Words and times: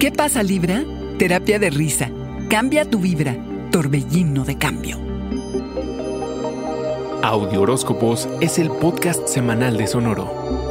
¿Qué 0.00 0.10
pasa, 0.10 0.42
Libra? 0.42 0.82
Terapia 1.18 1.58
de 1.58 1.68
risa. 1.68 2.08
Cambia 2.48 2.88
tu 2.88 3.00
vibra. 3.00 3.36
Torbellino 3.70 4.44
de 4.44 4.56
cambio. 4.56 4.98
Audio 7.22 7.60
Horóscopos 7.60 8.26
es 8.40 8.58
el 8.58 8.70
podcast 8.70 9.28
semanal 9.28 9.76
de 9.76 9.86
Sonoro. 9.86 10.69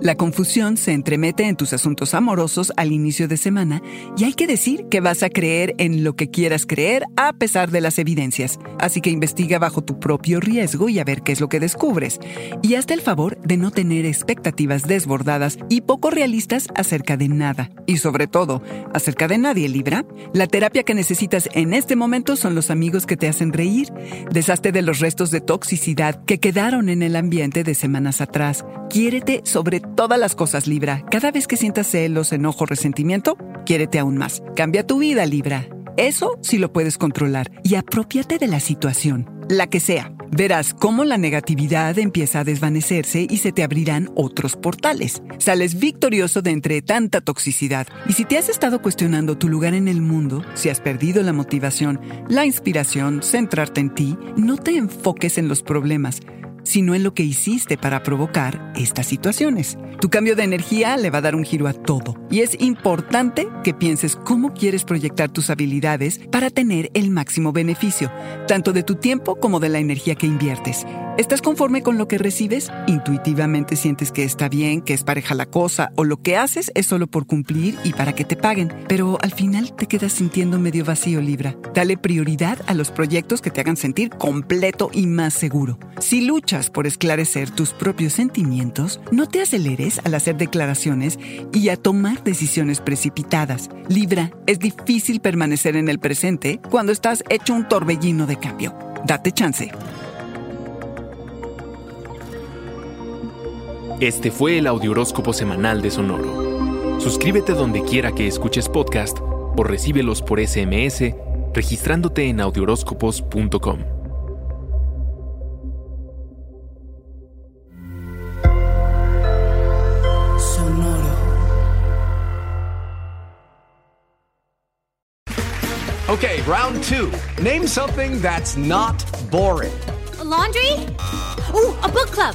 La 0.00 0.16
confusión 0.16 0.76
se 0.76 0.92
entremete 0.92 1.44
en 1.44 1.56
tus 1.56 1.72
asuntos 1.72 2.12
amorosos 2.12 2.72
al 2.76 2.92
inicio 2.92 3.26
de 3.26 3.36
semana 3.36 3.80
y 4.18 4.24
hay 4.24 4.34
que 4.34 4.46
decir 4.46 4.86
que 4.90 5.00
vas 5.00 5.22
a 5.22 5.30
creer 5.30 5.74
en 5.78 6.04
lo 6.04 6.14
que 6.14 6.30
quieras 6.30 6.66
creer 6.66 7.04
a 7.16 7.32
pesar 7.32 7.70
de 7.70 7.80
las 7.80 7.98
evidencias. 7.98 8.58
Así 8.78 9.00
que 9.00 9.10
investiga 9.10 9.58
bajo 9.58 9.82
tu 9.82 9.98
propio 9.98 10.40
riesgo 10.40 10.88
y 10.90 10.98
a 10.98 11.04
ver 11.04 11.22
qué 11.22 11.32
es 11.32 11.40
lo 11.40 11.48
que 11.48 11.60
descubres. 11.60 12.20
Y 12.60 12.74
hazte 12.74 12.92
el 12.92 13.00
favor 13.00 13.38
de 13.40 13.56
no 13.56 13.70
tener 13.70 14.04
expectativas 14.04 14.86
desbordadas 14.86 15.58
y 15.70 15.80
poco 15.80 16.10
realistas 16.10 16.66
acerca 16.74 17.16
de 17.16 17.28
nada. 17.28 17.70
Y 17.86 17.96
sobre 17.96 18.26
todo, 18.26 18.62
acerca 18.92 19.26
de 19.26 19.38
nadie, 19.38 19.68
Libra. 19.68 20.04
La 20.34 20.46
terapia 20.46 20.82
que 20.82 20.94
necesitas 20.94 21.48
en 21.54 21.72
este 21.72 21.96
momento 21.96 22.36
son 22.36 22.54
los 22.54 22.70
amigos 22.70 23.06
que 23.06 23.16
te 23.16 23.28
hacen 23.28 23.52
reír. 23.52 23.92
Deshazte 24.30 24.70
de 24.70 24.82
los 24.82 25.00
restos 25.00 25.30
de 25.30 25.40
toxicidad 25.40 26.24
que 26.24 26.40
quedaron 26.40 26.88
en 26.88 27.02
el 27.02 27.16
ambiente 27.16 27.64
de 27.64 27.74
semanas 27.74 28.20
atrás. 28.20 28.66
Quiérete 28.90 29.40
sobre 29.44 29.80
todas 29.96 30.18
las 30.18 30.34
cosas, 30.34 30.66
Libra. 30.66 31.04
Cada 31.10 31.30
vez 31.30 31.46
que 31.46 31.56
sientas 31.56 31.86
celos, 31.86 32.32
enojo, 32.32 32.66
resentimiento, 32.66 33.36
quiérete 33.64 33.98
aún 33.98 34.16
más. 34.16 34.42
Cambia 34.56 34.86
tu 34.86 34.98
vida, 34.98 35.26
Libra. 35.26 35.66
Eso 35.96 36.38
sí 36.42 36.58
lo 36.58 36.72
puedes 36.72 36.98
controlar 36.98 37.50
y 37.62 37.76
apropiate 37.76 38.38
de 38.38 38.48
la 38.48 38.58
situación, 38.58 39.30
la 39.48 39.68
que 39.68 39.78
sea. 39.78 40.12
Verás 40.36 40.74
cómo 40.74 41.04
la 41.04 41.16
negatividad 41.16 41.96
empieza 41.96 42.40
a 42.40 42.44
desvanecerse 42.44 43.24
y 43.30 43.36
se 43.36 43.52
te 43.52 43.62
abrirán 43.62 44.10
otros 44.16 44.56
portales. 44.56 45.22
Sales 45.38 45.78
victorioso 45.78 46.42
de 46.42 46.50
entre 46.50 46.82
tanta 46.82 47.20
toxicidad. 47.20 47.86
Y 48.08 48.14
si 48.14 48.24
te 48.24 48.36
has 48.36 48.48
estado 48.48 48.82
cuestionando 48.82 49.38
tu 49.38 49.48
lugar 49.48 49.74
en 49.74 49.86
el 49.86 50.00
mundo, 50.00 50.44
si 50.54 50.70
has 50.70 50.80
perdido 50.80 51.22
la 51.22 51.32
motivación, 51.32 52.00
la 52.28 52.44
inspiración, 52.44 53.22
centrarte 53.22 53.80
en 53.80 53.94
ti, 53.94 54.18
no 54.36 54.56
te 54.56 54.76
enfoques 54.76 55.38
en 55.38 55.46
los 55.46 55.62
problemas 55.62 56.20
sino 56.64 56.94
en 56.94 57.02
lo 57.04 57.14
que 57.14 57.22
hiciste 57.22 57.78
para 57.78 58.02
provocar 58.02 58.72
estas 58.74 59.06
situaciones. 59.06 59.78
Tu 60.00 60.10
cambio 60.10 60.34
de 60.36 60.44
energía 60.44 60.96
le 60.96 61.10
va 61.10 61.18
a 61.18 61.22
dar 61.22 61.36
un 61.36 61.44
giro 61.44 61.68
a 61.68 61.72
todo 61.72 62.16
y 62.30 62.40
es 62.40 62.60
importante 62.60 63.48
que 63.62 63.74
pienses 63.74 64.16
cómo 64.16 64.52
quieres 64.52 64.84
proyectar 64.84 65.30
tus 65.30 65.50
habilidades 65.50 66.18
para 66.30 66.50
tener 66.50 66.90
el 66.94 67.10
máximo 67.10 67.52
beneficio, 67.52 68.10
tanto 68.48 68.72
de 68.72 68.82
tu 68.82 68.96
tiempo 68.96 69.36
como 69.36 69.60
de 69.60 69.68
la 69.68 69.78
energía 69.78 70.14
que 70.14 70.26
inviertes. 70.26 70.86
¿Estás 71.16 71.42
conforme 71.42 71.84
con 71.84 71.96
lo 71.96 72.08
que 72.08 72.18
recibes? 72.18 72.72
¿Intuitivamente 72.88 73.76
sientes 73.76 74.10
que 74.10 74.24
está 74.24 74.48
bien, 74.48 74.82
que 74.82 74.94
es 74.94 75.04
pareja 75.04 75.36
la 75.36 75.46
cosa 75.46 75.92
o 75.94 76.02
lo 76.02 76.16
que 76.16 76.36
haces 76.36 76.72
es 76.74 76.86
solo 76.86 77.06
por 77.06 77.24
cumplir 77.24 77.78
y 77.84 77.92
para 77.92 78.16
que 78.16 78.24
te 78.24 78.34
paguen? 78.34 78.72
Pero 78.88 79.18
al 79.22 79.30
final 79.30 79.76
te 79.76 79.86
quedas 79.86 80.12
sintiendo 80.12 80.58
medio 80.58 80.84
vacío, 80.84 81.20
Libra. 81.20 81.54
Dale 81.72 81.96
prioridad 81.96 82.58
a 82.66 82.74
los 82.74 82.90
proyectos 82.90 83.42
que 83.42 83.52
te 83.52 83.60
hagan 83.60 83.76
sentir 83.76 84.10
completo 84.10 84.90
y 84.92 85.06
más 85.06 85.34
seguro. 85.34 85.78
Si 86.00 86.20
luchas 86.20 86.68
por 86.68 86.84
esclarecer 86.84 87.48
tus 87.52 87.72
propios 87.74 88.14
sentimientos, 88.14 89.00
no 89.12 89.28
te 89.28 89.40
aceleres 89.40 90.00
al 90.02 90.16
hacer 90.16 90.36
declaraciones 90.36 91.20
y 91.52 91.68
a 91.68 91.76
tomar 91.76 92.24
decisiones 92.24 92.80
precipitadas. 92.80 93.70
Libra, 93.88 94.32
es 94.48 94.58
difícil 94.58 95.20
permanecer 95.20 95.76
en 95.76 95.88
el 95.88 96.00
presente 96.00 96.60
cuando 96.70 96.90
estás 96.90 97.22
hecho 97.28 97.54
un 97.54 97.68
torbellino 97.68 98.26
de 98.26 98.36
cambio. 98.36 98.74
Date 99.06 99.30
chance. 99.30 99.70
Este 104.00 104.32
fue 104.32 104.58
el 104.58 104.66
Audioróscopo 104.66 105.32
Semanal 105.32 105.80
de 105.80 105.90
Sonoro. 105.90 107.00
Suscríbete 107.00 107.52
donde 107.52 107.82
quiera 107.82 108.12
que 108.12 108.26
escuches 108.26 108.68
podcast 108.68 109.18
o 109.20 109.62
recíbelos 109.62 110.20
por 110.20 110.44
SMS 110.44 111.14
registrándote 111.54 112.28
en 112.28 112.40
audioróscopos.com. 112.40 113.78
Sonoro. 120.38 121.14
Okay, 126.08 126.42
round 126.42 126.82
two. 126.82 127.12
Name 127.40 127.68
something 127.68 128.20
that's 128.20 128.56
not 128.56 129.04
boring. 129.30 129.72
A 130.18 130.24
laundry? 130.24 130.72
Ooh, 131.54 131.74
a 131.82 131.88
book 131.88 132.10
club. 132.10 132.34